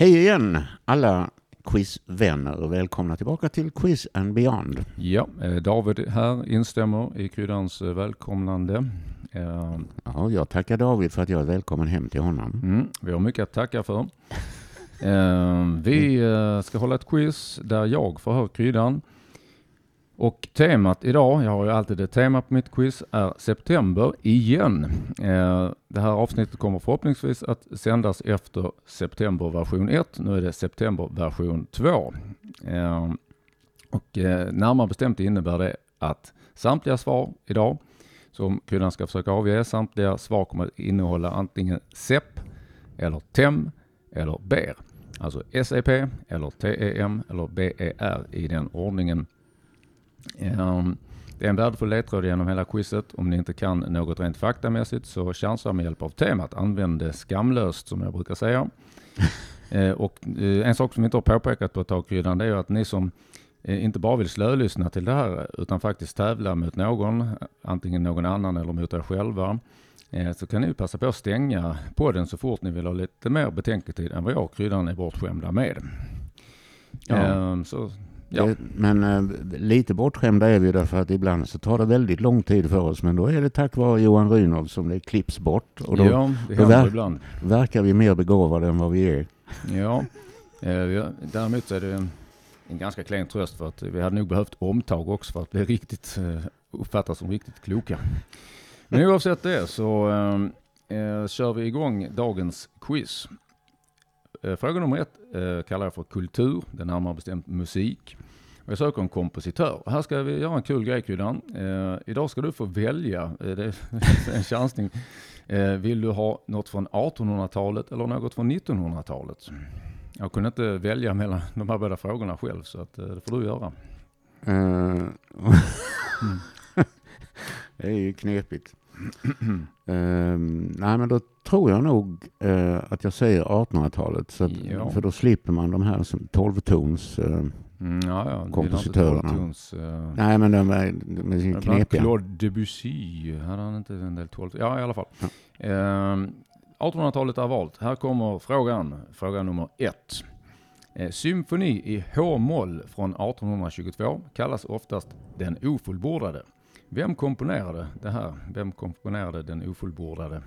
[0.00, 1.30] Hej igen alla
[1.64, 4.84] quizvänner och välkomna tillbaka till Quiz and Beyond.
[4.96, 8.84] Ja, eh, David här instämmer i kryddans eh, välkomnande.
[9.32, 12.60] Eh, Ja, jag tackar David för att jag är välkommen hem till honom.
[12.62, 14.06] Mm, vi har mycket att tacka för.
[15.82, 16.20] Vi
[16.64, 19.02] ska hålla ett quiz där jag förhör kryddan.
[20.20, 24.84] Och temat idag, jag har ju alltid ett tema på mitt quiz, är september igen.
[25.22, 30.18] Eh, det här avsnittet kommer förhoppningsvis att sändas efter september version 1.
[30.18, 32.14] Nu är det september version 2.
[32.64, 33.12] Eh,
[33.90, 37.78] och eh, närmare bestämt innebär det att samtliga svar idag
[38.32, 42.40] som kunden ska försöka avge, samtliga svar kommer att innehålla antingen SEP
[42.96, 43.70] eller TEM
[44.12, 44.76] eller BER.
[45.20, 45.88] Alltså SEP
[46.28, 49.26] eller TEM eller BER i den ordningen.
[50.38, 50.96] Ehm,
[51.38, 53.14] Det är en värdefull ledtråd genom hela quizet.
[53.14, 56.54] Om ni inte kan något rent faktamässigt så chansa med hjälp av temat.
[56.54, 58.68] Använd det skamlöst som jag brukar säga.
[59.72, 62.44] Eh, Och eh, en sak som vi inte har påpekat på ett tag kryddan det
[62.44, 63.10] är att ni som
[63.62, 67.24] eh, inte bara vill slölyssna till det här utan faktiskt tävla mot någon,
[67.62, 69.58] antingen någon annan eller mot er själva,
[70.36, 73.50] så kan ni passa på att stänga podden så fort ni vill ha lite mer
[73.50, 75.82] betänketid än vad jag och kryddan är bortskämda med.
[77.06, 77.16] Ja.
[77.16, 77.90] Ehm, Så,
[78.30, 78.46] ja.
[78.46, 79.22] Det, men eh,
[79.58, 83.02] lite bortskämda är vi därför att ibland så tar det väldigt lång tid för oss.
[83.02, 85.80] Men då är det tack vare Johan Rynolf som det klipps bort.
[85.80, 87.20] Och då ja, det då ver- ibland.
[87.42, 89.26] verkar vi mer begåvade än vad vi är.
[89.72, 90.04] Ja,
[90.62, 92.10] eh, däremot är det en,
[92.68, 95.64] en ganska klen tröst för att vi hade nog behövt omtag också för att bli
[95.64, 97.98] riktigt eh, uppfattas som riktigt kloka.
[98.88, 103.28] Men oavsett det så eh, eh, kör vi igång dagens quiz.
[104.42, 108.16] Eh, fråga nummer ett eh, kallar jag för kultur, det är närmare bestämt musik.
[108.64, 109.82] Jag söker en kompositör.
[109.86, 111.42] Här ska vi göra en kul grej Kryddan.
[111.54, 113.74] Eh, idag ska du få välja, det är
[114.34, 114.90] en chansning.
[115.78, 119.50] Vill du ha något från 1800-talet eller något från 1900-talet?
[120.12, 123.46] Jag kunde inte välja mellan de här båda frågorna själv så att, det får du
[123.46, 123.72] göra.
[124.46, 125.04] Eh,
[127.76, 128.74] det är ju knepigt.
[129.86, 134.30] Ehm, nej, men då tror jag nog eh, att jag säger 1800-talet.
[134.30, 134.90] Så att, Ja.
[134.90, 137.18] För då slipper man de här som 12-tons...
[137.18, 137.44] eh,
[137.80, 138.46] Mm, ja, ja.
[138.52, 139.28] Kompositörerna.
[139.28, 142.00] Tons, uh, nej, men de är, de är knepiga.
[142.02, 144.50] Claude Debussy, hade han inte en del 12?
[144.58, 145.06] Ja, i alla fall.
[145.58, 146.30] Ehm,
[146.78, 147.76] 1800-talet är valt.
[147.80, 150.24] Här kommer frågan, fråga nummer ett.
[150.94, 156.42] Eh, symfoni i H-moll från 1822 kallas oftast den ofullbordade.
[156.92, 158.32] Vem komponerade det här?
[158.54, 160.42] Vem komponerade den ofullbordade?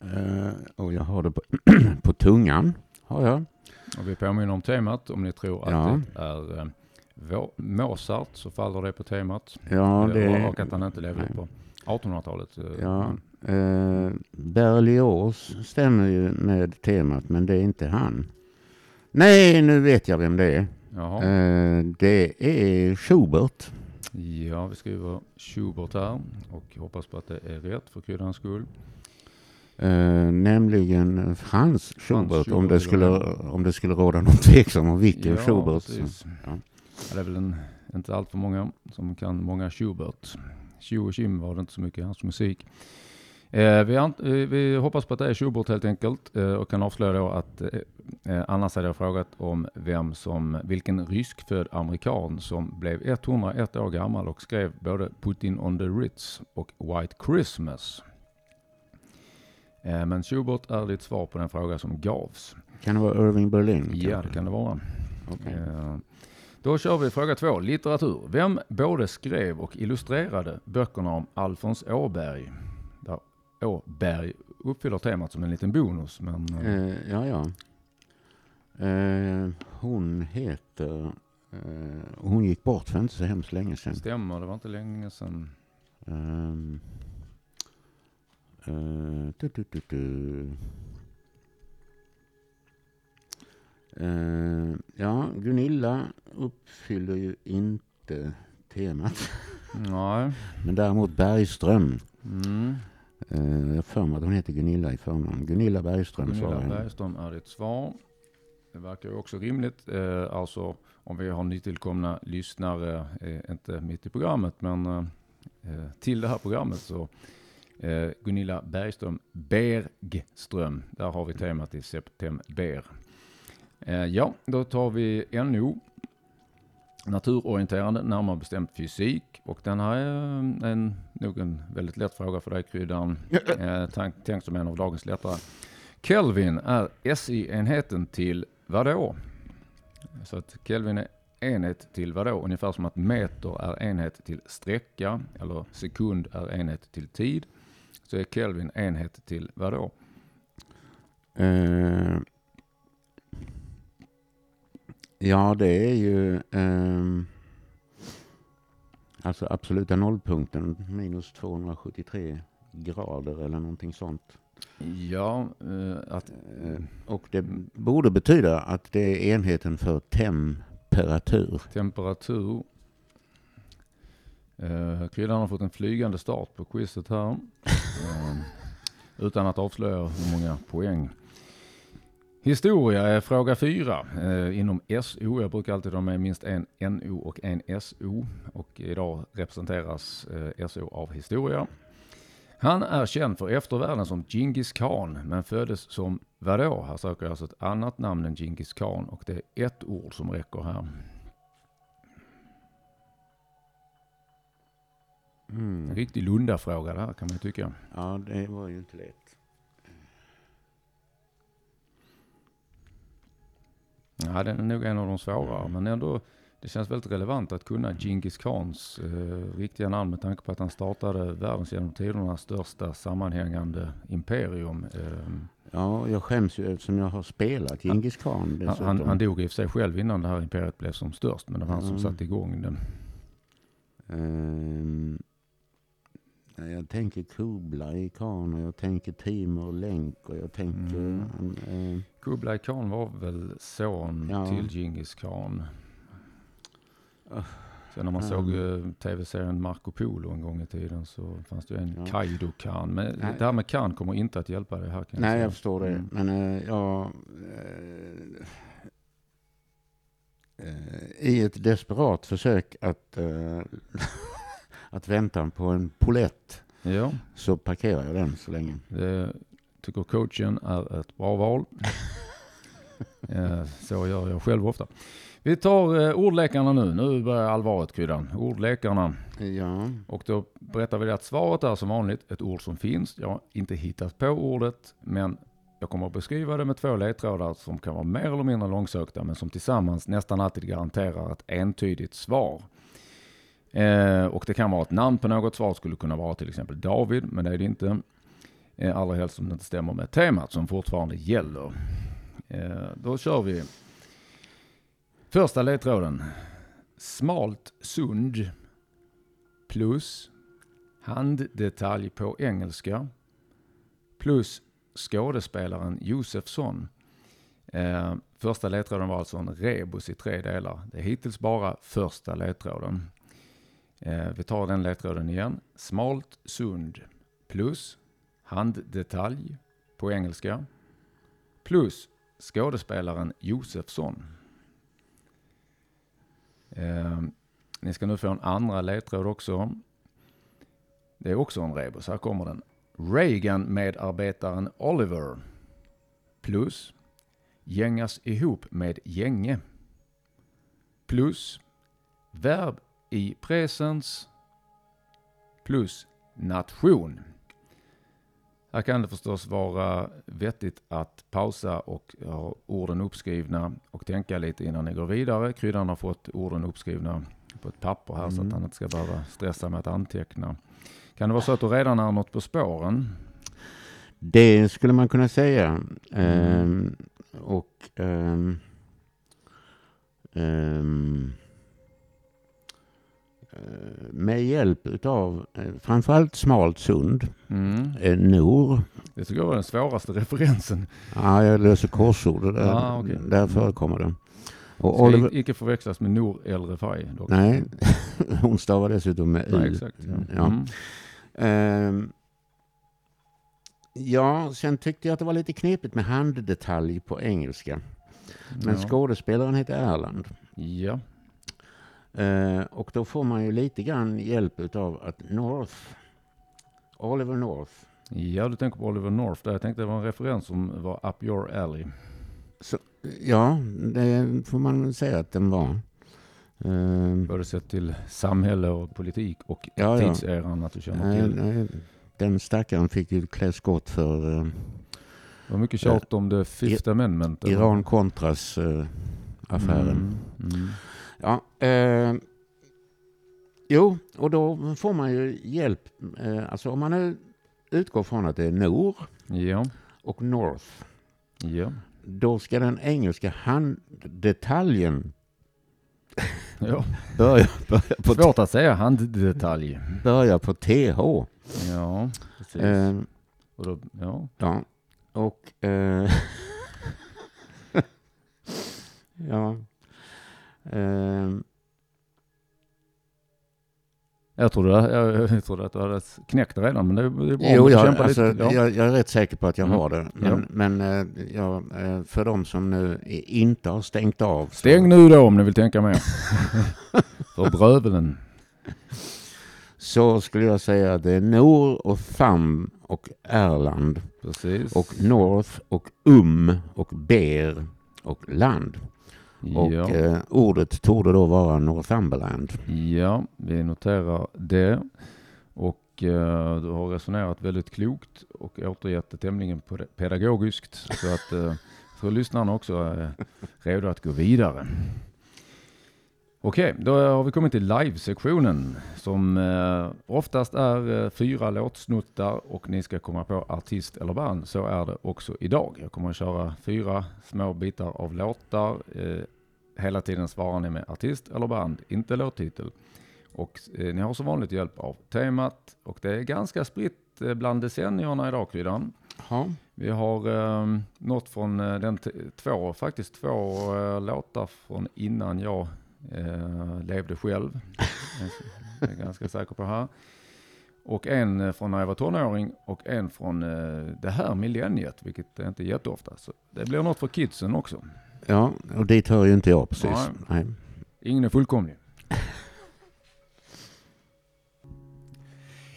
[0.00, 1.40] Eh, och jag har det på,
[2.02, 2.72] på tungan.
[3.04, 3.44] Har jag.
[3.98, 5.10] Och vi påminner om temat.
[5.10, 6.00] Om ni tror att Ja.
[6.14, 9.56] det är eh, Mozart så faller det på temat.
[9.70, 11.48] Ja, det, Och att han inte levde på
[11.86, 12.58] 1800-talet.
[12.58, 13.12] eh, ja,
[13.54, 18.26] eh, Berlioz stämmer ju med temat, men det är inte han.
[19.10, 20.66] Nej, nu vet jag vem det är.
[20.98, 23.70] Eh, det är Schubert.
[24.12, 28.66] Ja, vi skriver Schubert här och hoppas på att det är rätt för kryddans skull.
[29.76, 32.80] Eh, nämligen Frans Schubert, om, Schubert, det ja.
[32.80, 35.84] skulle, om det skulle råda någon tveksam om vilken Ja, Schubert.
[35.88, 36.04] Ja.
[36.44, 36.58] Ja,
[37.14, 37.56] Det är väl en,
[37.94, 40.36] inte allt för många som kan många Schubert.
[40.80, 42.66] Tjo och Kim var det inte så mycket i hans musik.
[43.54, 46.82] Eh, vi, eh, vi hoppas på att det är Schubert helt enkelt eh, och kan
[46.82, 47.68] avslöja då att eh,
[48.24, 53.90] eh, annars hade jag frågat om vem som, vilken ryskfödd amerikan som blev 101 år
[53.90, 58.02] gammal och skrev både Putin on the Ritz och White Christmas.
[59.84, 62.56] Eh, men Schubert är ditt svar på den fråga som gavs.
[62.82, 63.90] Kan det vara Irving Berlin?
[63.94, 64.80] Ja, det kan det vara.
[65.32, 65.52] Okej.
[65.52, 65.96] Eh,
[66.62, 68.20] Då kör vi fråga två, litteratur.
[68.28, 72.52] Vem både skrev och illustrerade böckerna om Alfons Åberg?
[73.62, 77.50] Åberg uppfyller temat som en liten bonus, men eh, Eh, ja, ja.
[78.86, 81.12] Eh, hon heter...
[81.50, 83.94] Eh, hon gick bort för inte så hemskt länge sedan.
[83.94, 85.50] stämmer, det var inte länge sedan.
[86.04, 86.80] Um,
[89.38, 90.50] du, du, du, du.
[93.96, 98.32] Eh, ja, Gunilla uppfyller ju inte
[98.74, 99.30] temat.
[99.74, 100.32] Nej.
[100.66, 101.98] Men däremot Bergström.
[102.24, 102.74] Mm.
[103.28, 105.46] Eh, jag har för mig att hon heter Gunilla i förnamn.
[105.46, 106.68] Gunilla Bergström Gunilla.
[106.68, 107.92] Bergström är ditt svar.
[108.72, 109.88] Det verkar ju också rimligt.
[109.88, 116.20] Eh, alltså om vi har nytillkomna lyssnare, eh, inte mitt i programmet, men eh, till
[116.20, 117.08] det här programmet så
[117.78, 120.82] eh, Gunilla Bergström Bergström.
[120.90, 122.84] Där har vi temat i september.
[124.08, 125.78] Ja, då tar vi NO.
[127.06, 129.40] Naturorienterande, närmare bestämt fysik.
[129.42, 133.18] Och den här är eh, en, nog en väldigt lätt fråga för dig Kryddan.
[133.58, 135.36] Eh, tänk, tänk som en av dagens lättare.
[136.02, 139.14] Kelvin är SI-enheten till vadå?
[140.24, 141.08] Så att Kelvin är
[141.40, 142.42] enhet till vadå?
[142.44, 147.46] Ungefär som att meter är enhet till sträcka eller sekund är enhet till tid.
[148.08, 149.90] Så är Kelvin enhet till vadå?
[151.34, 152.16] Eh,
[155.28, 157.22] ja, det är ju eh,
[159.22, 162.38] alltså absoluta nollpunkten minus 273
[162.72, 164.38] grader eller någonting sånt.
[165.10, 166.30] Ja, eh, att,
[166.64, 167.42] Eh, och det
[167.74, 171.62] borde betyda att det är enheten för temperatur.
[171.72, 172.62] temperatur.
[174.56, 177.36] Eh, Kryddan har fått en flygande start på quizet här.
[178.02, 178.36] Eh,
[179.26, 181.08] utan att avslöja hur många poäng.
[182.44, 185.40] Historia är fråga fyra eh, inom SO.
[185.40, 188.26] Jag brukar alltid ha med minst en NO och en SO.
[188.52, 190.26] Och idag representeras
[190.58, 191.66] eh, SO av historia.
[192.58, 196.82] Han är känd för eftervärlden som Genghis khan, men föddes som vadå?
[196.82, 200.14] Här söker jag alltså ett annat namn än Genghis khan och det är ett ord
[200.14, 200.78] som räcker här.
[200.78, 201.02] En
[205.58, 205.94] Mm.
[205.94, 207.72] riktig Lunda-fråga det här kan man ju tycka.
[207.94, 209.36] Ja, det var ju inte lätt.
[214.26, 216.20] Ja, den är nog en av de svårare, men ändå
[216.60, 220.58] det känns väldigt relevant att kunna Genghis khans eh, riktiga namn med tanke på att
[220.58, 224.86] han startade världens genom tiderna största sammanhängande imperium.
[224.94, 225.00] Eh,
[225.74, 228.86] Ja, jag skäms ju eftersom jag har spelat Djingis khan han, dessutom.
[228.86, 231.50] han, han dog i och för sig själv innan det här imperiet blev som störst,
[231.50, 232.02] men det var han som Mm.
[232.02, 232.76] satte igång.
[234.08, 235.31] Ehm, ja,
[236.70, 240.96] jag tänker Kublai Khan och jag tänker Timor Länk och jag tänker...
[240.96, 241.54] Mm.
[241.68, 244.46] eh, Kublai Khan var väl son Ja.
[244.46, 245.62] till Genghis khan.
[247.30, 247.42] Ah.
[247.94, 248.28] Sen när man Ja.
[248.28, 252.06] såg eh, tv-serien Marco Polo en gång i tiden så fanns det ju en Ja.
[252.06, 252.88] Kaido Khan.
[252.88, 253.34] Men Nej.
[253.38, 255.42] det här med Khan kommer inte att hjälpa dig här kan nej, säga.
[255.42, 255.88] jag förstår det.
[255.88, 256.08] Mm.
[256.12, 257.10] Men eh, jag...
[260.58, 260.74] eh, eh,
[261.20, 263.26] I ett desperat försök att, eh,
[264.92, 268.74] att vänta på en polett Ja, så parkerar jag den så länge.
[268.88, 269.32] det
[269.80, 271.64] tycker coachen är ett bra val.
[273.28, 274.86] Eh, så gör jag själv ofta.
[275.42, 276.94] Vi tar eh, ordlekarna nu.
[276.94, 278.28] Nu börjar allvaret kryddan.
[278.36, 279.14] Ordlekarna.
[279.38, 283.18] Ja, Och då berättar vi att svaret är som vanligt ett ord som finns.
[283.18, 285.36] Jag har inte hittat på ordet, men
[285.80, 289.24] jag kommer att beskriva det med två ledtrådar som kan vara mer eller mindre långsökta,
[289.24, 292.62] men som tillsammans nästan alltid garanterar ett entydigt svar.
[293.72, 295.54] Eh, och det kan vara ett namn på något.
[295.54, 297.98] Svar skulle kunna vara till exempel David, men det är det inte.
[298.76, 301.72] Eh, allra helst om det inte stämmer med temat som fortfarande gäller.
[302.48, 303.62] Eh, då kör vi.
[305.30, 306.22] Första ledtråden.
[306.96, 308.50] Smalt sund
[309.68, 310.30] plus
[311.02, 313.08] handdetalj på engelska
[314.18, 314.62] plus
[314.94, 316.88] skådespelaren Josefsson.
[317.66, 320.80] Eh, första ledtråden var alltså en rebus i tre delar.
[320.92, 323.10] Det är hittills bara första ledtråden.
[324.04, 325.60] Eh, vi tar den ledtråden igen.
[325.74, 327.00] Smalt sund
[327.48, 327.98] plus
[328.42, 329.56] handdetalj
[329.96, 330.64] på engelska
[331.64, 332.08] plus
[332.38, 334.24] skådespelaren Josefsson.
[336.70, 337.22] Eh,
[337.80, 339.70] ni ska nu få en andra ledtråd också.
[341.18, 342.08] Det är också en rebus.
[342.08, 342.62] Här kommer den.
[342.98, 345.38] Reagan-medarbetaren Oliver
[346.40, 346.94] plus
[347.64, 349.58] gängas ihop med gänge
[351.06, 351.60] plus
[352.32, 352.80] verb
[353.12, 354.28] i presens
[355.64, 357.20] plus nation.
[358.72, 364.64] Här kan det förstås vara vettigt att pausa och ha orden uppskrivna och tänka lite
[364.64, 365.52] innan ni går vidare.
[365.52, 367.22] Kryddan har fått orden uppskrivna
[367.60, 368.52] på ett papper här så att Mm.
[368.52, 370.56] han inte ska behöva stressa med att anteckna.
[371.14, 373.08] Kan det vara så att du redan är något på spåren?
[374.18, 375.80] det skulle man kunna säga.
[376.12, 376.96] Ehm,
[377.40, 378.58] och ehm,
[380.32, 381.41] ehm, eh,
[384.12, 387.90] med hjälp utav eh, framförallt smalt sund, Mm.
[388.00, 388.82] eh, Nor.
[389.14, 390.86] Det tycker jag var den svåraste referensen.
[391.14, 392.54] Ja, jag löser korsord.
[392.54, 393.18] Där, Ah, okej.
[393.28, 394.14] där förekommer det.
[394.78, 397.06] Och Ska Oliver, icke förväxlas med Nour El Refai.
[397.18, 397.30] dock.
[397.30, 397.64] nej,
[398.42, 399.72] hon stavar dessutom med Nej, U.
[399.72, 399.96] exakt.
[400.08, 400.34] Ja.
[400.36, 400.46] Ja.
[400.46, 400.64] Mm.
[401.34, 402.12] Ehm,
[403.94, 407.80] ja, sen tyckte jag att det var lite knepigt med handdetalj på engelska.
[408.64, 408.88] Men ja.
[408.88, 410.28] skådespelaren heter Erland.
[410.56, 410.98] ja.
[412.14, 415.74] Eh, och då får man ju lite grann hjälp av att North,
[416.98, 417.72] Oliver North,
[418.10, 419.52] ja, du tänker på Oliver North där.
[419.52, 421.84] Jag tänkte det var en referens som var up your alley.
[423.20, 423.58] ja,
[423.94, 425.80] det får man säga att den var.
[426.64, 430.08] Eh, Både sett till samhälle och politik och Ja, ja.
[430.14, 431.34] tidseran att du känner nej, till.
[431.42, 431.68] nej,
[432.16, 434.44] den stackaren fick ju klä skott för, eh,
[435.46, 437.44] Det var mycket tjat om det Fifth Amendment.
[437.44, 439.90] Iran-Contras-affären.
[439.90, 440.14] Mm,
[440.54, 440.68] mm.
[441.22, 442.14] Ja, eh,
[443.68, 445.88] jo, och då får man ju hjälp.
[446.18, 447.16] Eh, alltså om man nu
[447.70, 449.64] utgår från att det är Nor Ja,
[450.02, 450.64] och North,
[451.38, 451.72] ja,
[452.04, 455.12] då ska den engelska handdetaljen
[456.58, 456.84] ja.
[457.18, 459.80] börja, börja, på, Svårt att säga handdetalj.
[460.04, 461.00] börja på TH.
[461.68, 462.62] Ja, precis.
[462.62, 463.00] Eh,
[463.56, 464.28] Och då, ja.
[464.38, 464.62] ja,
[465.12, 465.64] och...
[465.64, 466.10] Eh,
[469.28, 469.56] ja.
[470.70, 471.30] Eh,
[474.34, 477.36] Jag trodde, jag, jag trodde att du hade knäckt det redan, men det är, bra
[477.40, 478.42] Jo, jag, alltså, lite.
[478.44, 478.52] Ja.
[478.52, 479.78] jag, jag är rätt säker på att jag Mm.
[479.78, 480.06] har det.
[480.14, 480.46] Men, Ja.
[480.50, 484.46] men eh, ja, eh, för de som nu inte har stängt av.
[484.46, 485.94] så- Stäng nu då om ni vill tänka mer.
[487.36, 488.18] För bröveln.
[489.78, 494.00] Så skulle jag säga att det är Nor och Tham och Erland.
[494.22, 494.72] Precis.
[494.72, 497.66] Och North och Um och Ber
[498.02, 498.76] och Land.
[499.54, 499.88] Och ja.
[499.88, 502.52] eh, ordet torde då vara Northumberland.
[502.96, 504.82] ja, vi noterar det.
[505.54, 510.74] Och eh, du har resonerat väldigt klokt och återgett det tämligen pe- pedagogiskt.
[510.74, 511.54] Så att eh,
[512.00, 513.12] för lyssnarna också är
[513.58, 514.66] redo att gå vidare.
[516.44, 522.68] Okej, då har vi kommit till live-sektionen som eh, oftast är eh, fyra låtsnuttar och
[522.68, 524.48] ni ska komma på artist eller band.
[524.48, 525.78] Så är det också idag.
[525.80, 528.82] Jag kommer att köra fyra små bitar av låtar.
[528.94, 529.22] Eh,
[529.78, 532.70] hela tiden svarar ni med artist eller band, inte låttitel.
[533.32, 537.60] Och eh, ni har som vanligt hjälp av temat och det är ganska spritt bland
[537.60, 538.92] decennierna idag, Kryddan.
[539.30, 539.46] Ja.
[539.74, 541.98] Vi har eh, något från den
[542.36, 543.38] två, faktiskt två
[544.00, 545.66] låtar från innan jag
[546.10, 547.60] eh, levde själv.
[548.80, 549.88] Jag är ganska säker på här.
[550.84, 554.96] Och en eh, från när jag var tonåring och en från eh, det här millenniet,
[555.02, 556.16] vilket är inte jätteofta.
[556.16, 557.84] Så det blir något för kidsen också.
[558.26, 559.90] ja, och dit hör ju inte jag precis.
[560.28, 560.44] Nej.
[560.44, 560.46] Nej.
[561.00, 561.76] Ingen är fullkomlig.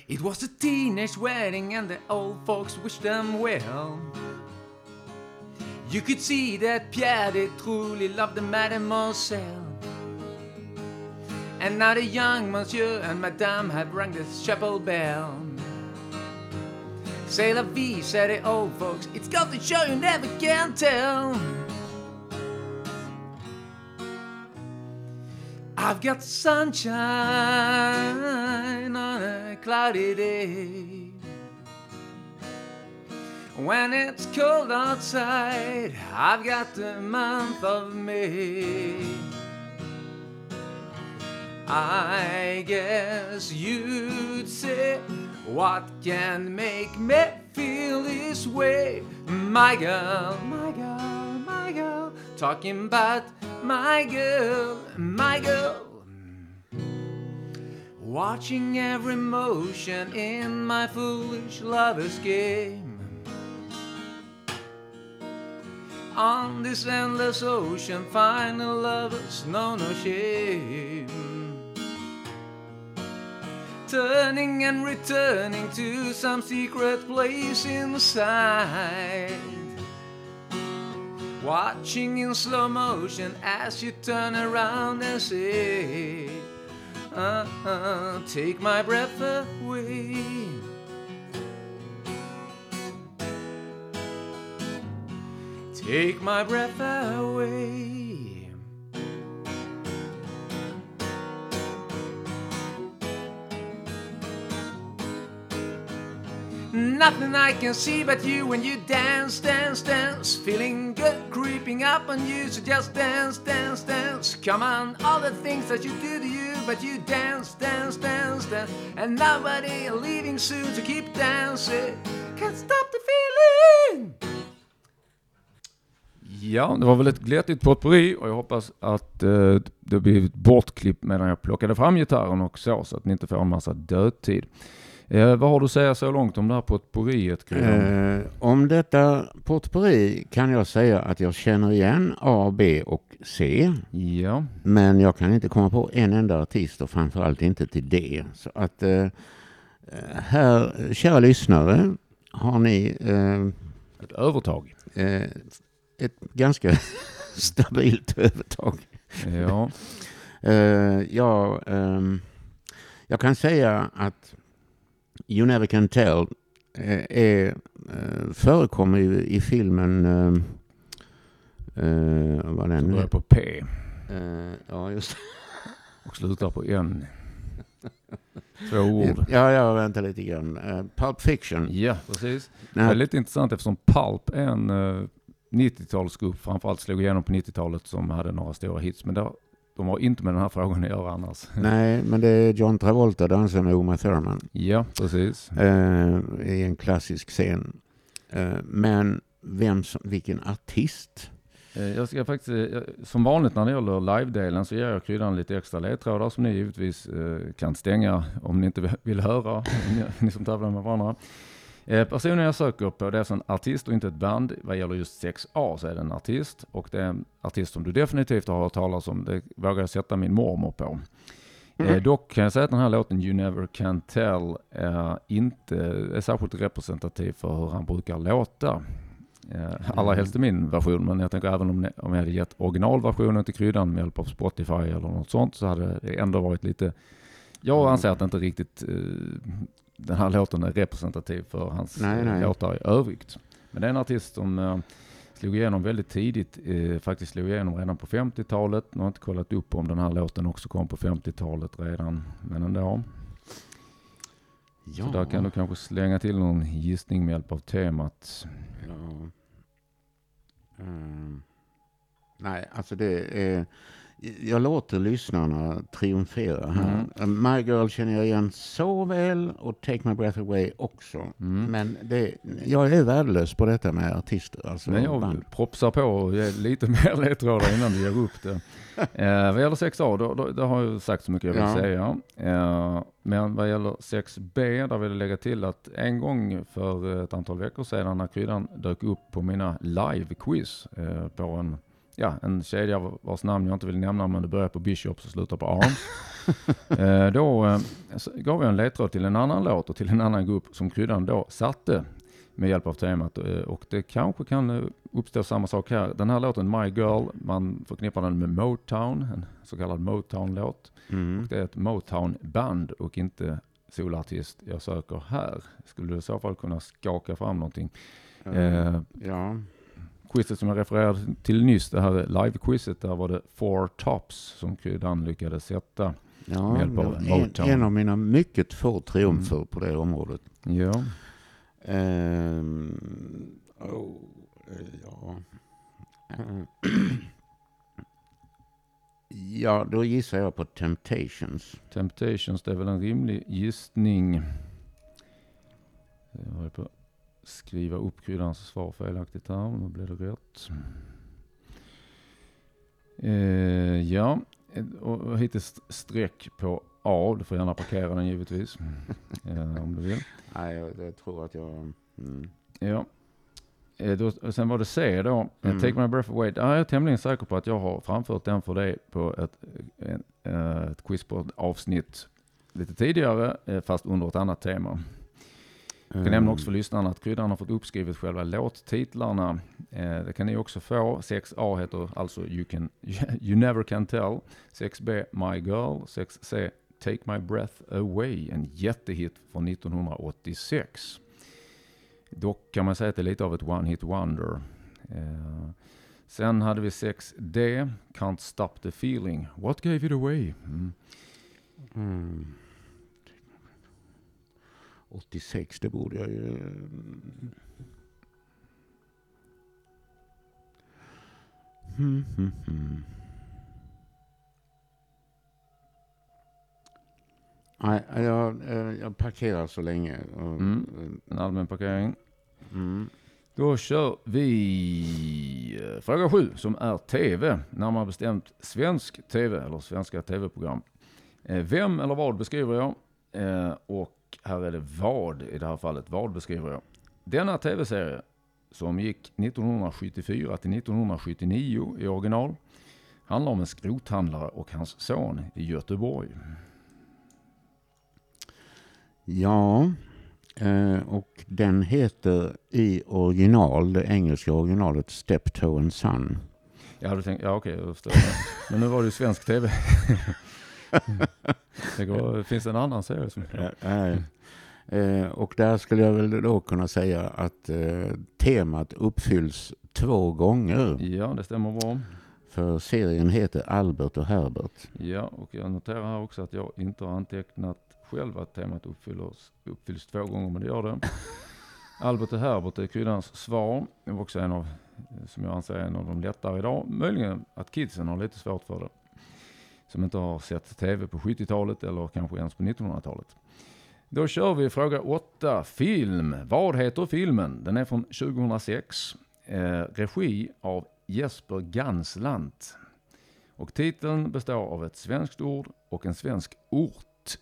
[0.07, 3.99] It was a teenage wedding and the old folks wished them well.
[5.91, 9.74] You could see that Pierre they truly loved the mademoiselle.
[11.65, 15.35] And now the young monsieur and madame have rung the chapel bell.
[17.25, 19.07] Say la vie, said the old folks.
[19.15, 21.33] It's got to show you never can tell.
[25.75, 26.93] I've got sunshine
[28.95, 31.13] on a cloudy day.
[33.55, 39.34] When it's cold outside, I've got the month of May.
[41.67, 44.99] I guess you'd say,
[45.47, 49.01] What can make me feel this way?
[49.25, 53.23] My girl, my girl, my girl, talking about
[53.63, 55.81] my girl, my girl.
[57.99, 62.99] Watching every motion in my foolish lover's game.
[66.15, 71.34] On this endless ocean, final lovers know no shame.
[73.95, 79.31] Turning and returning to some secret place inside.
[81.41, 86.29] Watching in slow motion as you turn around and say,
[87.15, 90.17] uh, uh, Take my breath away.
[95.73, 98.34] Take my breath away.
[106.75, 110.35] Nothing I can see but you when you dance, dance, dance.
[110.35, 114.35] Feeling good creeping up on you, so just dance, dance, dance.
[114.35, 118.45] Come on, all the things that you do to you, but you dance, dance, dance,
[118.47, 118.69] dance.
[118.97, 121.97] And nobody leaving soon to keep dancing.
[122.35, 124.13] Can't stop the feeling.
[126.41, 131.03] Ja, det var väl ett glättigt potpurri och jag hoppas att eh, det blivit bortklippt
[131.03, 134.45] medan jag plockade fram gitarren och så, så att ni inte får en massa dödtid.
[135.09, 138.17] Eh, vad har du att säga så långt om det här potpourriet, Kryddan?
[138.17, 143.71] Eh, om detta potpourri kan jag säga att jag känner igen A, B och C.
[143.91, 148.23] Ja, Men jag kan inte komma på en enda artist och framförallt inte till D.
[148.33, 149.07] Så att eh,
[150.15, 151.95] här, kära lyssnare,
[152.31, 153.45] har ni eh,
[154.03, 154.75] ett övertag.
[154.93, 155.21] eh,
[155.99, 156.71] ett ganska
[157.35, 158.79] stabilt övertag.
[159.47, 159.69] Ja,
[160.41, 162.21] Eh, ja, ehm,
[163.07, 164.34] jag kan säga att
[165.27, 166.25] You Never Can Tell
[166.73, 167.47] är, är,
[167.89, 170.05] eh, förekommer ju i filmen...
[170.05, 170.33] eh,
[171.85, 173.63] eh, vad den Som börjar på P
[174.09, 175.17] Eh, Ja, just
[176.05, 177.05] och slutar på N.
[178.69, 179.25] Två ord.
[179.29, 180.57] Ja, ja, vänta lite grann.
[180.57, 181.67] Eh, Pulp Fiction.
[181.71, 182.49] Ja, precis.
[182.73, 185.03] Det är lite intressant eftersom Pulp är en eh,
[185.51, 189.05] 90-talsgrupp, framförallt slog igenom på 90-talet som hade några stora hits.
[189.05, 189.29] Men det,
[189.77, 191.47] de har inte med den här frågan att göra annars.
[191.61, 195.51] nej, men det är John Travolta dansar med Uma Thurman Ja, precis.
[195.51, 197.77] eh, i en klassisk scen.
[198.29, 201.29] Eh, men vem som, vilken artist?
[201.73, 205.35] Eh, Jag ska faktiskt, eh, som vanligt när det gäller live-delen så ger jag kryddan
[205.35, 209.63] lite extra ledtrådar som ni givetvis eh, kan stänga om ni inte vill höra,
[209.95, 211.15] ni, ni som tävlar med varandra.
[211.85, 214.53] Eh, Personen jag söker på det är alltså en artist och inte ett band.
[214.63, 217.83] Vad gäller just 6A så är det en artist och det är en artist som
[217.83, 219.25] du definitivt har hört talas om.
[219.25, 220.99] Det vågar jag sätta min mormor på.
[221.77, 225.75] Eh, dock kan jag säga att den här låten You Never Can Tell är inte
[226.15, 228.81] är särskilt representativ för hur han brukar låta.
[229.51, 233.43] Eh, allra helst i min version, men jag tänker även om, jag hade gett originalversionen
[233.43, 236.93] till kryddan med hjälp av Spotify eller något sånt så hade det ändå varit lite...
[237.61, 237.91] Jag Mm.
[237.91, 238.95] anser att inte riktigt eh,
[239.97, 242.41] den här låten är representativ för hans Nej, eh, nej.
[242.41, 243.37] låtar i övrigt.
[243.71, 244.77] Men det är en artist som eh,
[245.33, 248.95] slog igenom väldigt tidigt, eh, faktiskt slog igenom redan på 50-talet.
[248.95, 252.23] Nu har jag inte kollat upp om den här låten också kom på 50-talet redan,
[252.49, 253.03] men ändå.
[254.85, 255.05] Ja.
[255.05, 258.45] Så där kan du kanske slänga till någon gissning med hjälp av temat.
[258.87, 259.29] Ja.
[260.83, 261.43] Mm.
[262.37, 263.65] Nej, alltså det är...
[264.41, 267.05] Jag låter lyssnarna triumfera här.
[267.19, 267.43] Mm.
[267.43, 271.17] My Girl känner jag igen så väl och Take My Breath Away också.
[271.39, 271.71] Mm.
[271.71, 275.43] Men det, jag är värdelös på detta med artister, alltså Men jag band.
[275.51, 278.59] propsar på och ger lite mer ledtrådar innan du ger upp det.
[279.13, 281.73] Eh, vad gäller 6A, då, då, då har jag sagt så mycket jag vill Ja.
[281.75, 282.17] säga.
[282.53, 287.33] Eh, men vad gäller 6B, där vill jag lägga till att en gång för ett
[287.33, 291.77] antal veckor sedan när kryddan dök upp på mina live-quiz eh, på en,
[292.15, 295.31] ja, en kedja vars namn jag inte vill nämna, men det börjar på Bishops och
[295.31, 295.99] slutar på Arms.
[296.99, 297.79] eh, då eh,
[298.35, 301.25] gav jag en ledtråd till en annan låt och till en annan grupp som kryddan
[301.25, 302.05] då satte
[302.55, 303.37] med hjälp av temat.
[303.37, 306.13] Eh, Och det kanske kan eh, uppstå samma sak här.
[306.15, 310.91] Den här låten My Girl, man förknippar den med Motown, en så kallad Motown-låt.
[311.09, 311.47] Mm.
[311.49, 313.59] Det är ett Motown-band och inte
[313.91, 315.63] solartist jag söker här.
[315.85, 317.89] Skulle du i så fall kunna skaka fram någonting?
[318.43, 319.57] Eh, Ja.
[320.35, 324.75] Quizet som jag refererade till nyss, det här live-quizet, där var det Four Tops som
[324.75, 326.13] kryddan lyckades sätta.
[326.45, 327.25] Ja, Med hjälp av en.
[327.25, 327.51] Mm.
[327.57, 330.41] en av mina mycket få triumfer på det området.
[330.63, 331.03] Ja,
[331.87, 332.99] Ehm,
[333.79, 334.11] oh,
[335.03, 335.35] ja.
[339.53, 341.75] Ja, då gissar jag på Temptations.
[341.93, 344.41] Temptations, det är väl en rimlig gissning.
[346.31, 346.89] Jag håller på
[347.45, 350.69] skriva upp kryddans svar felaktigt här, nu blir det rätt.
[353.17, 354.39] Eh, ja,
[355.01, 357.35] och hittills streck på A.
[357.39, 358.77] Du får gärna parkera den givetvis.
[359.49, 360.19] Eh, om du vill.
[360.55, 361.93] Nej, jag, jag tror att jag...
[362.17, 362.49] Mm.
[362.79, 363.05] Ja.
[363.97, 365.39] Eh, då, sen var det C då.
[365.61, 365.81] Eh, Mm.
[365.81, 366.53] Take My Breath Away.
[366.55, 369.57] Är jag tämligen säker på att jag har framfört den för dig på ett,
[369.97, 372.27] en, eh, ett quiz på ett avsnitt
[372.73, 374.99] lite tidigare, eh, fast under ett annat tema.
[376.07, 379.59] Jag kan nämna också för lyssnarna att kryddan har fått uppskrivet själva låttitlarna.
[379.91, 381.19] Eh, det kan ni också få.
[381.19, 382.89] 6A heter alltså You, can,
[383.41, 384.39] you Never Can Tell.
[384.73, 386.01] 6B My Girl.
[386.03, 388.49] 6C Take My Breath Away.
[388.49, 391.19] En jättehit från 1986.
[392.29, 394.61] Dock kan man säga att det är lite av ett one hit wonder.
[395.09, 395.69] Eh,
[396.27, 399.47] sen hade vi 6D, Can't Stop The Feeling.
[399.55, 400.53] What gave it away?
[400.65, 400.93] Mm.
[401.95, 402.55] Mm.
[405.15, 406.57] 86, det borde jag ju...
[411.97, 413.03] Hmm, hmm, hmm.
[417.77, 420.17] Nej, jag, eh, jag parkerar så länge.
[420.37, 421.21] Mm.
[421.25, 422.15] En allmän parkering.
[422.71, 423.09] Mm.
[423.55, 427.59] Då kör vi eh, fråga sju som är TV.
[427.69, 430.81] Närmare bestämt svensk TV eller svenska TV-program.
[431.43, 432.95] Eh, Vem eller vad beskriver jag?
[433.85, 436.05] Och här är det vad i det här fallet.
[436.09, 436.81] Vad beskriver jag?
[437.23, 438.21] Denna TV-serie
[438.71, 442.55] som gick 1974 till 1979 i original
[443.25, 446.29] handlar om en skrothandlare och hans son i Göteborg.
[449.25, 449.91] Ja,
[450.55, 456.37] eh, och den heter i original, det engelska originalet, Steptoe and Son.
[456.99, 458.13] Jag hade tänkt, ja okej, jag förstår.
[458.71, 459.69] Men nu var det ju svensk TV.
[461.97, 463.43] det går, finns en annan serie som...
[463.43, 464.17] Eh, eh,
[464.87, 470.97] Eh, och där skulle jag väl då kunna säga att eh, temat uppfylls två gånger.
[470.99, 471.99] Ja, det stämmer bra.
[472.49, 474.87] För serien heter Albert och Herbert.
[474.93, 477.77] Ja, och jag noterar här också att jag inte har antecknat
[478.11, 480.99] själv att temat uppfylls, uppfylls två gånger, men det gör det.
[482.01, 483.87] Albert och Herbert är kryddans svar.
[484.05, 484.67] Det var också en av,
[485.27, 486.85] som jag anser är en av de lättare idag.
[486.87, 488.89] Möjligen att kidsen har lite svårt för det.
[489.87, 493.35] Som inte har sett tv på 70-talet eller kanske ens på 1900-talet.
[494.09, 495.63] Då kör vi fråga 8.
[495.63, 496.35] Film.
[496.43, 497.63] Vad heter filmen?
[497.63, 499.15] Den är från 2006.
[499.45, 502.77] Eh, regi av Jesper Ganslant.
[503.55, 507.37] Och titeln består av ett svenskt ord och en svensk ort.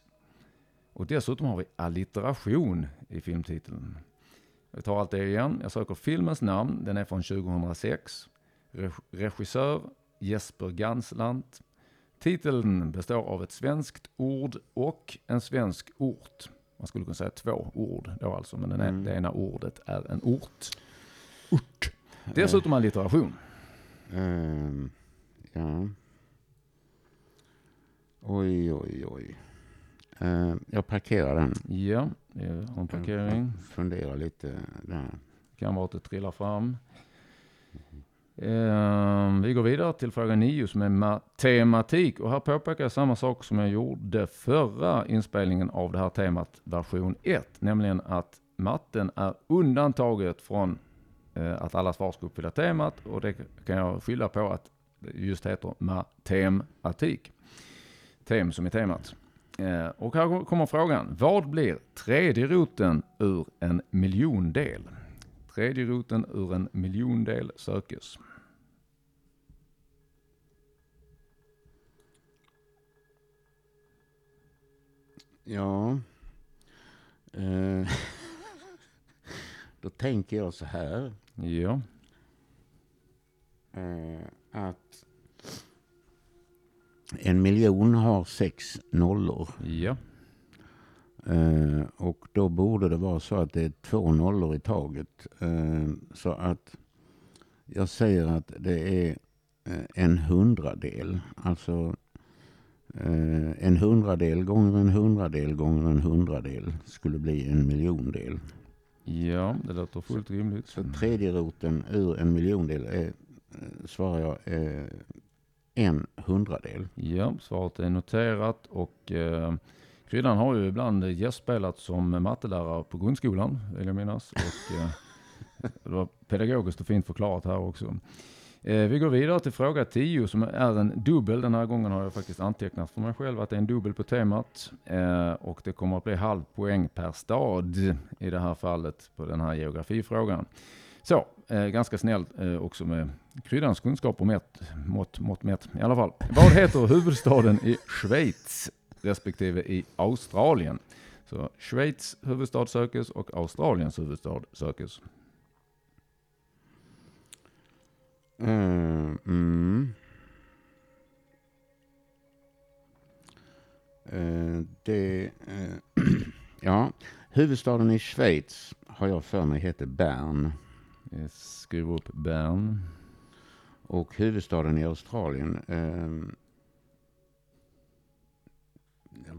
[0.94, 3.98] Och dessutom har vi allitteration i filmtiteln.
[4.72, 5.60] Jag tar allt det igen.
[5.62, 6.84] Jag söker filmens namn.
[6.84, 8.30] Den är från 2006.
[9.12, 9.82] Regissör
[10.20, 11.62] Jesper Ganslant.
[12.24, 16.50] Titeln består av ett svenskt ord och en svensk ort.
[16.78, 19.04] Man skulle kunna säga två ord då alltså, men den Mm.
[19.04, 20.66] det ena ordet är en ort.
[21.52, 21.92] Ort.
[22.36, 23.34] Dessutom allitteration.
[24.14, 24.92] Ehm,
[25.54, 25.88] ja.
[28.22, 29.38] Oj, oj, oj.
[30.20, 31.54] Ehm, jag parkerar den.
[31.68, 33.52] Ja, det är en parkering.
[33.72, 35.10] Funderar lite där.
[35.56, 36.78] Kan vara att det trillar fram.
[38.38, 42.20] Ehm, vi går vidare till fråga 9 som är matematik.
[42.20, 46.62] Och här påpekar jag samma sak som jag gjorde förra inspelningen av det här temat
[46.64, 47.48] version 1.
[47.60, 50.80] Nämligen att matten är undantaget från
[51.34, 53.06] eh, att alla svar ska uppfylla temat.
[53.06, 53.34] Och det
[53.66, 54.66] kan jag skylla på att
[55.00, 57.32] det just heter matematik.
[58.24, 59.16] Tem som är temat.
[59.58, 61.16] Eh, och här kommer frågan.
[61.20, 64.82] Vad blir tredje roten ur en miljondel?
[65.56, 68.18] Tredje roten ur en miljondel sökes.
[75.44, 76.00] Ja.
[77.34, 77.88] Eh,
[79.82, 81.14] Då tänker jag så här.
[81.36, 81.82] Ja,
[83.74, 85.06] Eh, att
[87.20, 89.50] en miljon har sex nollor.
[89.64, 89.98] ja,
[91.26, 95.28] Eh, och då borde det vara så att det är två nollor i taget.
[95.40, 96.76] Eh, så att
[97.66, 99.18] jag säger att det är
[99.64, 101.20] eh, en hundradel.
[101.36, 101.96] Alltså
[102.94, 108.40] eh, en hundradel gånger en hundradel gånger en hundradel skulle bli en miljondel.
[109.04, 110.68] ja, det låter fullt rimligt.
[110.68, 113.06] Så tredje roten ur en miljondel är,
[113.52, 114.86] eh, svarar jag, eh,
[115.76, 116.88] en hundradel.
[116.96, 119.12] Ja, svaret är noterat och
[120.14, 124.32] Kryddan har ju ibland gästspelat som mattelärare på grundskolan, vill jag minnas.
[124.32, 124.90] Och, eh,
[125.84, 127.96] det var pedagogiskt och fint förklarat här också.
[128.62, 131.42] Eh, vi går vidare till fråga 10 som är en dubbel.
[131.42, 133.94] Den här gången har jag faktiskt antecknat för mig själv att det är en dubbel
[133.94, 134.72] på temat.
[134.86, 137.78] Eh, och det kommer att bli halv poäng per stad
[138.20, 140.46] i det här fallet på den här geografifrågan.
[141.04, 143.10] Så, eh, ganska snällt eh, också med
[143.44, 144.28] kryddans kunskap och
[144.86, 145.70] mått, mått mätt.
[145.80, 146.12] I alla fall.
[146.36, 148.72] Vad heter huvudstaden i Schweiz
[149.04, 150.80] respektive i Australien?
[151.26, 155.02] Så Schweiz huvudstad sökes och Australiens huvudstad sökes.
[158.38, 159.94] Eh, mm.
[164.06, 166.04] Eh, det, eh,
[166.60, 166.92] ja,
[167.30, 170.52] huvudstaden i Schweiz har jag för mig heter Bern.
[171.10, 172.80] Jag skriver upp Bern.
[173.88, 175.64] Och huvudstaden i Australien.
[175.68, 176.36] Eh,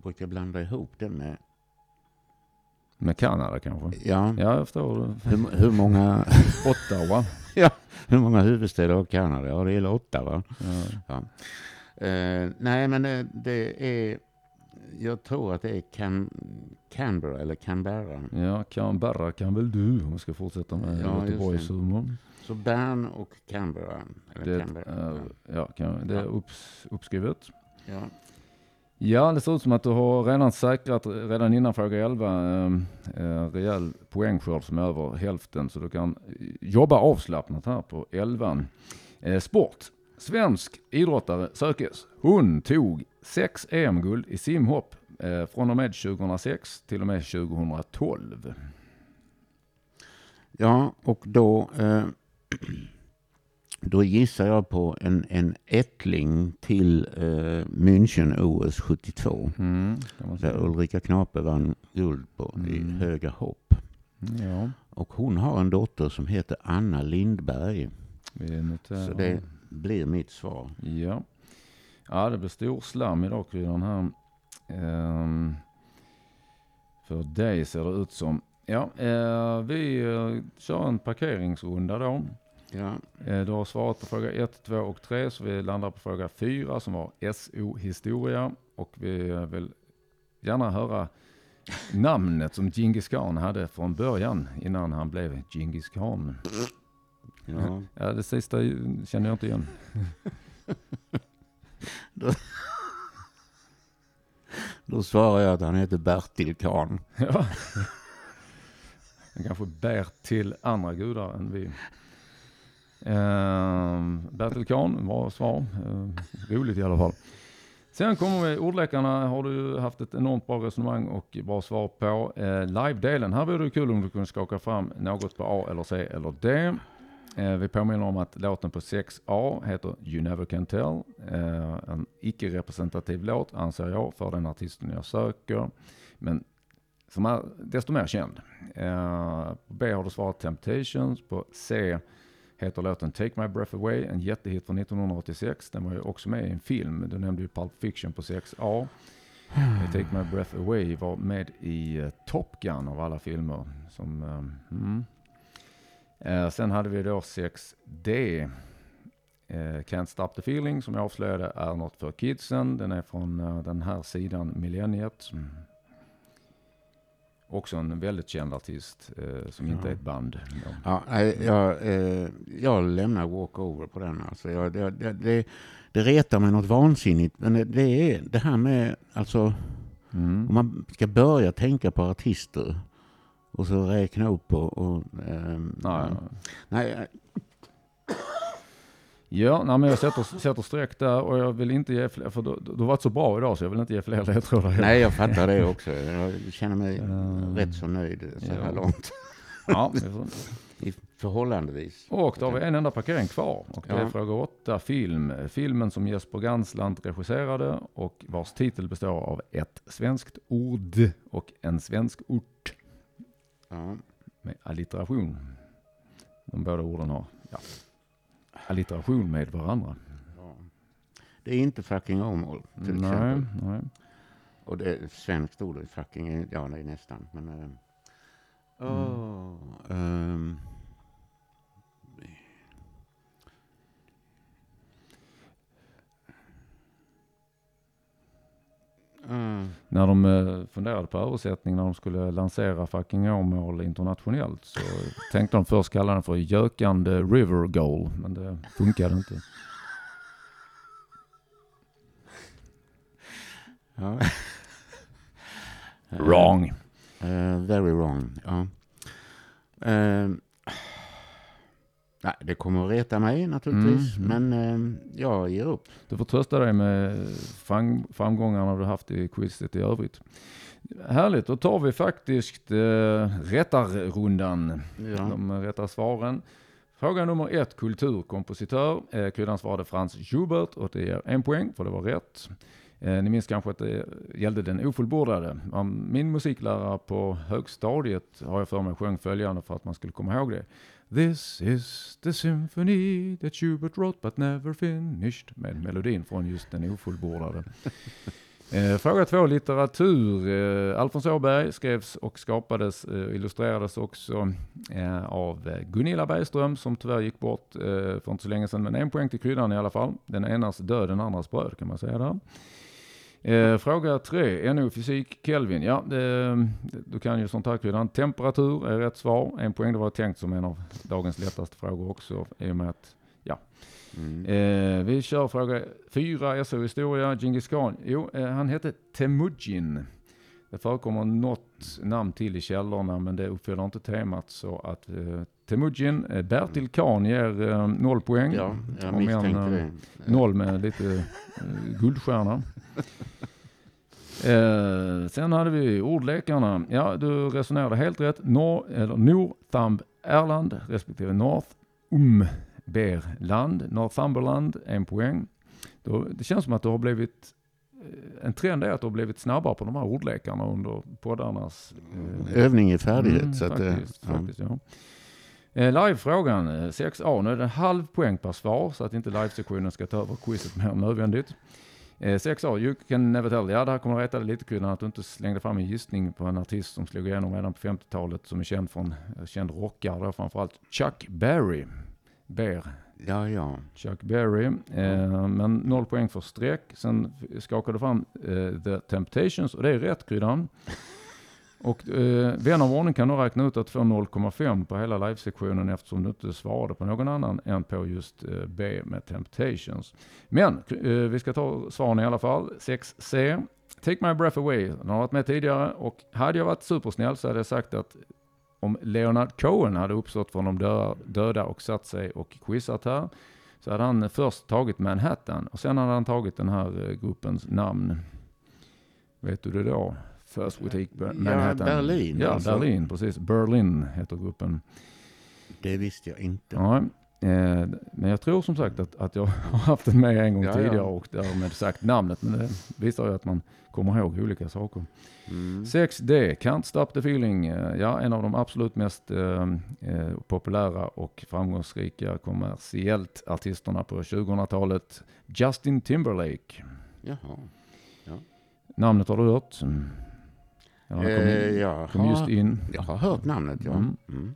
[0.04, 1.36] jag brukar blanda ihop den med,
[2.98, 4.08] Med Kanada kanske?
[4.08, 5.14] ja, Ja, jag förstår.
[5.24, 6.24] hur, hur, många,
[6.66, 7.24] Ottawa.
[8.08, 9.48] hur många huvudstäder har Kanada?
[9.48, 10.42] Ja, det är åtta va?
[11.08, 11.16] Ja.
[12.06, 14.18] Eh, nej, men det, det är,
[14.98, 16.30] jag tror att det är Can,
[16.92, 18.22] Canberra eller Canberra.
[18.32, 22.18] Ja, Canberra kan väl du om vi ska fortsätta med Ja, Göteborgshumorn.
[22.42, 24.02] Så Bern och Canberra.
[24.34, 24.84] Eller Det Canberra.
[24.92, 25.20] är,
[25.54, 27.38] ja, kan, det är upps, uppskrivet.
[27.86, 28.00] ja.
[28.98, 32.72] Ja, det ser ut som att du har redan säkrat redan innan fråga 11 eh,
[33.16, 35.68] eh, rejäl poängskörd som är över hälften.
[35.68, 38.64] Så du kan eh, jobba avslappnat här på 11.
[39.20, 39.84] Eh, sport.
[40.18, 42.06] Svensk idrottare sökes.
[42.20, 48.54] Hon tog sex EM-guld i simhopp eh, från och med 2006 till och med 2012.
[50.52, 52.04] ja, och då, eh,
[53.86, 59.50] då gissar jag på en, en ättling till eh, München OS 72.
[59.58, 59.96] Mm,
[60.40, 60.64] Där.
[60.64, 62.90] Ulrika Knape vann guld på i Mm.
[62.90, 63.74] höga hopp.
[64.42, 67.88] Ja, Och hon har en dotter som heter Anna Lindberg.
[68.32, 69.06] vi noterar.
[69.06, 70.70] Så det blir mitt svar.
[70.82, 71.22] Ja.
[72.08, 74.10] ja, det blir stor slam idag kryddan här.
[74.68, 75.54] Ehm,
[77.08, 78.40] För dig ser det ut som.
[78.66, 82.22] Ja, eh, vi eh, kör en parkeringsrunda då.
[82.74, 82.98] Ja.
[83.26, 86.28] Eh, du har svarat på fråga 1, 2 och 3 så vi landar på fråga
[86.28, 88.52] 4 som var SO historia.
[88.76, 89.72] Och vi vill
[90.40, 91.08] gärna höra
[91.92, 96.38] namnet som Djingis khan hade från början innan han blev Djingis khan.
[97.46, 97.82] ja.
[97.94, 98.56] Ja, det sista
[99.06, 99.66] känner jag inte igen.
[104.86, 107.00] Då svarar jag att han heter Bertil Kahn.
[107.16, 107.46] Ja.
[109.34, 111.70] Han kanske bär till andra gudar än vi.
[113.06, 115.66] Ehm, uh, Bertil Kahn, bra svar.
[115.86, 116.10] Uh,
[116.48, 117.12] roligt i alla fall.
[117.92, 122.32] Sen kommer vi, ordlekarna har du haft ett enormt bra resonemang och bra svar på.
[122.38, 125.82] Uh, Live-delen, här vore det kul om du kunde skaka fram något på A eller
[125.82, 126.74] C eller D.
[127.38, 131.02] Uh, vi påminner om att låten på 6A heter You Never Can Tell.
[131.88, 135.70] En icke-representativ låt anser jag för den artisten jag söker.
[136.18, 136.44] Men
[137.08, 138.40] som är desto mer känd.
[139.68, 141.28] På B har du svarat Temptations.
[141.28, 141.98] På C
[142.58, 145.70] heter låten Take My Breath Away, en jättehit från 1986.
[145.70, 147.08] Den var ju också med i en film.
[147.08, 148.88] Du nämnde ju Pulp Fiction på 6A.
[149.54, 153.64] Eh, Take My Breath Away var med i uh, Top Gun av alla filmer.
[153.90, 155.04] Som, uh, mm.
[156.26, 158.50] uh, sen hade vi då 6D.
[159.86, 162.76] Can't Stop The Feeling som jag avslöjade är något för kidsen.
[162.76, 165.30] Den är från den här sidan Millenniet.
[167.48, 169.88] Också en väldigt känd artist eh, som inte Ja.
[169.88, 170.40] är ett band.
[170.84, 171.02] Ja,
[171.40, 172.28] jag, eh,
[172.60, 174.22] jag lämnar walkover på den.
[174.28, 174.50] Alltså.
[174.50, 175.46] Jag, det, det, det,
[175.92, 177.34] det retar mig något vansinnigt.
[177.38, 177.82] Men det, det
[178.14, 179.52] är det här med, alltså,
[180.14, 180.48] Mm.
[180.48, 182.78] om man ska börja tänka på artister
[183.52, 184.78] och så räkna upp och...
[184.78, 186.10] och ehm, Nej,
[186.68, 187.06] nej,
[189.34, 192.42] Ja, nej, men jag sätter, sätter streck där och jag vill inte ge fler, för
[192.42, 194.76] du, du har varit så bra idag så jag vill inte ge fler ledtrådar.
[194.80, 195.90] nej, jag fattar det också.
[195.92, 198.70] Jag känner mig Ehm, rätt så nöjd så här ja.
[198.70, 199.10] långt.
[199.66, 199.92] Ja,
[200.78, 202.06] I förhållandevis.
[202.10, 204.08] och då har vi en enda parkering kvar och det är Ja.
[204.10, 205.32] fråga åtta film.
[205.48, 210.96] Filmen som Jesper Gansland regisserade och vars titel består av ett svenskt ord
[211.30, 212.74] och en svensk ort
[213.68, 213.96] Ja.
[214.42, 215.38] med allitteration.
[216.46, 217.58] De båda orden har ja,
[218.66, 219.96] allitteration med varandra.
[220.36, 220.54] Ja.
[221.44, 223.68] Det är inte fucking Åmål till nej, exempel.
[223.68, 223.80] nej.
[224.64, 227.28] Och det är svenskt ord, fucking, ja det är nästan.
[227.32, 227.78] Men,
[228.78, 229.56] åh,
[229.90, 230.73] ehm, eh,
[239.94, 244.80] När de eh, funderade på översättning när de skulle lansera fucking Åmål internationellt så
[245.32, 249.34] tänkte de först kalla den för Gökande River Goal, men det funkade inte.
[253.94, 254.18] ja.
[256.08, 256.68] Wrong.
[257.20, 258.66] Eh, very wrong, ja.
[259.90, 260.28] Eh,
[262.24, 265.88] nej, det kommer att reta mig naturligtvis, Mm, men eh, jag ger upp.
[266.08, 267.28] Du får trösta dig med
[267.64, 270.20] fram, framgångarna du haft i quizet i övrigt.
[271.08, 272.76] Härligt, då tar vi faktiskt eh,
[273.42, 274.82] rättarrundan.
[275.16, 275.22] Ja.
[275.30, 276.42] De rätta svaren.
[276.96, 279.02] Fråga nummer ett, kulturkompositör.
[279.10, 282.48] Eh, kryddan svarade Frans Schubert och det ger en poäng för det var rätt.
[283.00, 285.58] Eh, ni minns kanske att det gällde den ofullbordade.
[286.08, 290.34] Min musiklärare på högstadiet har jag för mig sjöng följande för att man skulle komma
[290.34, 290.64] ihåg det.
[291.14, 295.52] This is the symphony that Schubert wrote but never finished.
[295.54, 297.64] Med melodin från just den ofullbordade.
[298.72, 300.48] Eh, fråga två, litteratur.
[300.48, 304.52] Eh, Alfons Åberg skrevs och skapades, eh, illustrerades också
[304.90, 308.82] eh, av eh, Gunilla Bergström som tyvärr gick bort eh, för inte så länge sedan.
[308.82, 310.14] Men en poäng till kryddan i alla fall.
[310.26, 312.38] Den enas död, den andras bröd kan man säga där.
[313.44, 315.82] Eh, fråga tre, NO fysik, Kelvin.
[315.82, 316.68] Ja, det,
[317.06, 318.08] du kan ju sånt här kryddan.
[318.08, 319.58] Temperatur är rätt svar.
[319.60, 322.88] En poäng, det var tänkt som en av dagens lättaste frågor också i och med
[322.88, 323.14] att
[324.18, 324.46] Mm.
[324.46, 325.80] Eh, vi kör fråga
[326.10, 327.36] fyra, SO-historia.
[327.36, 327.96] Genghis khan.
[328.04, 330.06] Jo, eh, han hette Temujin.
[330.70, 334.50] Det förekommer något namn till i källorna, men det uppfyller inte temat.
[334.50, 338.52] Så att eh, Temujin, eh, Bertil Khan ger eh, noll poäng.
[338.52, 339.90] Ja, jag Om en, misstänkte eh, det.
[340.32, 342.62] Noll med lite eh, guldstjärna.
[344.46, 346.84] Eh, sen hade vi ordlekarna.
[346.88, 348.40] Ja, du resonerade helt rätt.
[348.42, 351.68] Nor, eller Northumb Erland respektive North
[352.10, 353.92] Umberland.
[353.92, 355.46] Northumberland, en poäng.
[356.02, 357.54] Då, det känns som att du har blivit
[358.02, 361.94] eh, en trend är att du har blivit snabbare på de här ordlekarna under poddarnas
[362.54, 363.42] eh, Övning i färdighet.
[363.42, 364.32] Mm, så att, eh, faktiskt, ja.
[364.32, 364.78] faktiskt, ja.
[365.72, 367.42] Eh, Live-frågan, eh, 6A.
[367.42, 370.36] Nu är det en halv poäng per svar så att inte live-sektionen ska ta över
[370.36, 371.54] quizet mer än nödvändigt.
[372.18, 373.70] Eh, 6A, You can never tell.
[373.70, 375.86] Ja, det här kommer att rätta dig lite kryddan att du inte slängde fram en
[375.86, 379.44] gissning på en artist som slog igenom redan på 50-talet som är känd från, eh,
[379.44, 380.72] känd rockare framförallt.
[380.90, 381.86] Chuck Berry.
[382.46, 382.92] Bear.
[383.26, 383.78] Ja, ja.
[383.94, 384.64] Chuck Berry.
[384.94, 386.82] Eh, men noll poäng för streck.
[386.94, 390.68] Sen skakade du fram eh, The Temptations och det är rätt kryddan.
[391.84, 395.88] Och eh, vän av ordning kan då räkna ut att få 0,5 på hela livesektionen
[395.88, 400.14] eftersom du inte svarade på någon annan än på just eh, B med Temptations.
[400.48, 402.70] Men eh, vi ska ta svaren i alla fall.
[402.80, 403.62] 6C.
[404.00, 404.88] Take My Breath Away.
[404.88, 408.16] Den har varit med tidigare och hade jag varit supersnäll så hade jag sagt att
[408.80, 413.28] om Leonard Cohen hade uppstått från de dö- döda och satt sig och quizat här
[413.80, 417.68] så hade han först tagit Manhattan och sen hade han tagit den här eh, gruppens
[417.68, 418.16] namn.
[419.40, 420.14] Vet du det då?
[420.54, 421.86] First we take Ber- Manhattan.
[421.86, 422.78] Berlin, Ja, alltså.
[422.78, 423.38] Berlin, precis.
[423.38, 424.80] Berlin heter gruppen.
[425.82, 426.76] Det visste jag inte.
[426.76, 426.96] Ja,
[427.40, 430.64] eh, men jag tror som sagt att, att jag har haft den med en gång
[430.64, 430.76] Ja, ja.
[430.76, 432.42] tidigare och därmed sagt namnet.
[432.42, 435.04] Men det visar ju att man kommer ihåg olika saker.
[435.48, 435.84] Mm.
[435.84, 437.66] 6D, Can't Stop the Feeling.
[437.66, 439.62] Eh, Ja, en av de absolut mest eh,
[440.00, 445.22] eh, populära och framgångsrika kommersiellt artisterna på 2000-talet.
[445.46, 446.84] Justin Timberlake.
[447.22, 447.38] Jaha.
[448.96, 449.80] Namnet har du hört?
[451.14, 452.78] Ja, han kom, Eh, in, jag, kom just in.
[452.92, 453.90] jag har hört namnet, ja.
[453.92, 454.16] Mm.
[454.28, 454.54] Mm.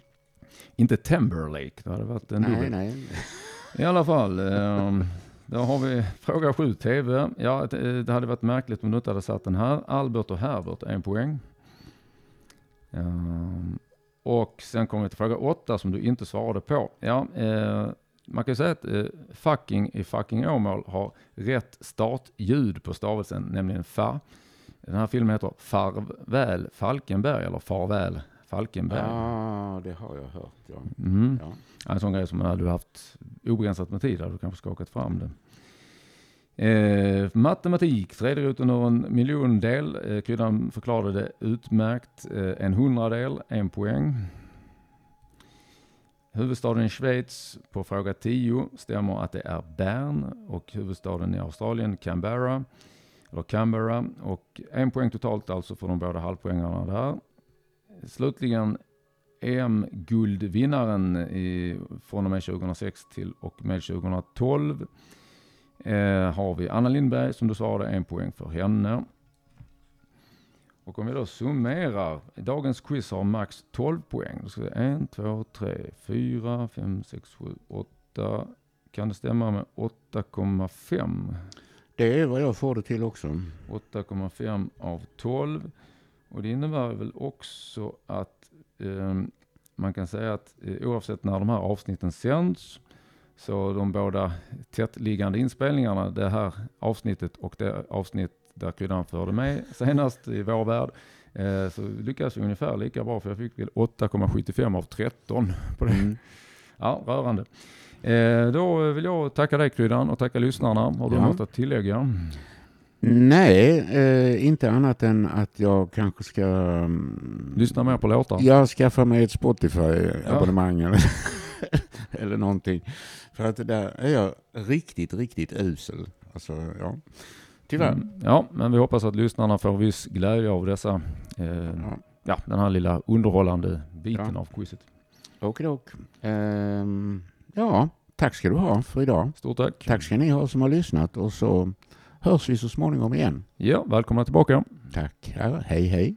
[0.76, 2.70] Inte Timberlake, det hade varit en Nej, dubbel.
[2.70, 2.94] nej.
[3.78, 4.92] I alla fall, eh,
[5.46, 7.28] då har vi fråga 7 TV.
[7.38, 9.80] Ja, det, hade varit märkligt om du inte hade satt den här.
[9.86, 11.38] Albert och Herbert, en poäng.
[12.90, 13.78] Ehm,
[14.22, 16.90] och sen kommer vi till fråga 8 som du inte svarade på.
[17.00, 17.88] Ja, eh,
[18.26, 23.42] man kan ju säga att eh, fucking i fucking Åmål har rätt startljud på stavelsen,
[23.42, 24.20] nämligen fa.
[24.88, 29.00] Den här filmen heter Farväl Falkenberg, eller Farväl Falkenberg.
[29.00, 30.82] Ja, det har jag hört, ja.
[30.98, 31.38] Mm.
[31.42, 31.52] ja.
[31.92, 35.18] En sån grej som hade du haft obegränsat med tid hade du kanske skakat fram
[35.18, 35.30] det.
[36.66, 39.98] Eh, matematik, tredje roten ur en miljondel.
[40.04, 42.26] Eh, kryddan förklarade det utmärkt.
[42.34, 44.14] Eh, en hundradel, en poäng.
[46.32, 51.96] Huvudstaden i Schweiz på fråga 10 stämmer att det är Bern och huvudstaden i Australien
[51.96, 52.64] Canberra.
[53.30, 57.20] Eller Canberra och en poäng totalt alltså för de båda halvpoängarna där.
[58.06, 58.78] Slutligen
[59.40, 64.86] EM-guldvinnaren i, från och med 2006 till och med 2012
[65.84, 69.04] eh, har vi Anna Lindberg som du svarade en poäng för henne.
[70.84, 74.40] Och om vi då summerar, dagens quiz har max 12 poäng.
[74.42, 78.46] Då ska vi 1, 2, 3, 4, 5, 6, 7, 8.
[78.90, 81.34] Kan det stämma med 8,5?
[81.98, 83.28] Det är vad jag får det till också.
[83.68, 85.70] 8,5 av 12.
[86.28, 89.22] Och det innebär väl också att eh,
[89.76, 92.80] man kan säga att eh, oavsett när de här avsnitten sänds
[93.36, 94.32] så de båda
[94.70, 100.64] tättliggande inspelningarna, det här avsnittet och det avsnitt där kryddan förde med senast i vår
[100.64, 100.90] värld,
[101.32, 105.84] eh, så lyckades vi ungefär lika bra för jag fick väl 8,75 av 13 på
[105.84, 105.92] det.
[105.92, 106.16] Mm.
[106.76, 107.44] Ja, rörande.
[108.02, 110.80] Eh, då vill jag tacka dig kryddan och tacka lyssnarna.
[110.80, 111.22] Har du Ja.
[111.26, 112.14] något att tillägga?
[113.00, 116.42] Nej, eh, inte annat än att jag kanske ska...
[116.44, 118.38] mm, Lyssna mer på låtar.
[118.42, 121.00] Jag skaffar mig ett Spotify-abonnemang eller,
[122.10, 122.80] eller någonting.
[123.32, 126.06] För att där är jag riktigt, riktigt usel.
[126.32, 126.94] Alltså, ja.
[127.66, 127.92] Tyvärr.
[127.92, 131.00] Mm, ja, men vi hoppas att lyssnarna får viss glädje av dessa,
[131.36, 131.98] eh, Ja.
[132.24, 134.40] ja, den här lilla underhållande biten Ja.
[134.40, 134.80] av quizet.
[135.40, 135.88] Okidok.
[136.22, 137.22] Ehm,
[137.54, 139.32] ja, tack ska du ha för idag.
[139.36, 139.84] Stort tack.
[139.86, 141.72] Tack ska ni ha som har lyssnat och så
[142.20, 143.44] hörs vi så småningom igen.
[143.56, 144.64] Ja, välkomna tillbaka.
[144.92, 145.34] Tack.
[145.64, 146.16] Hej hej.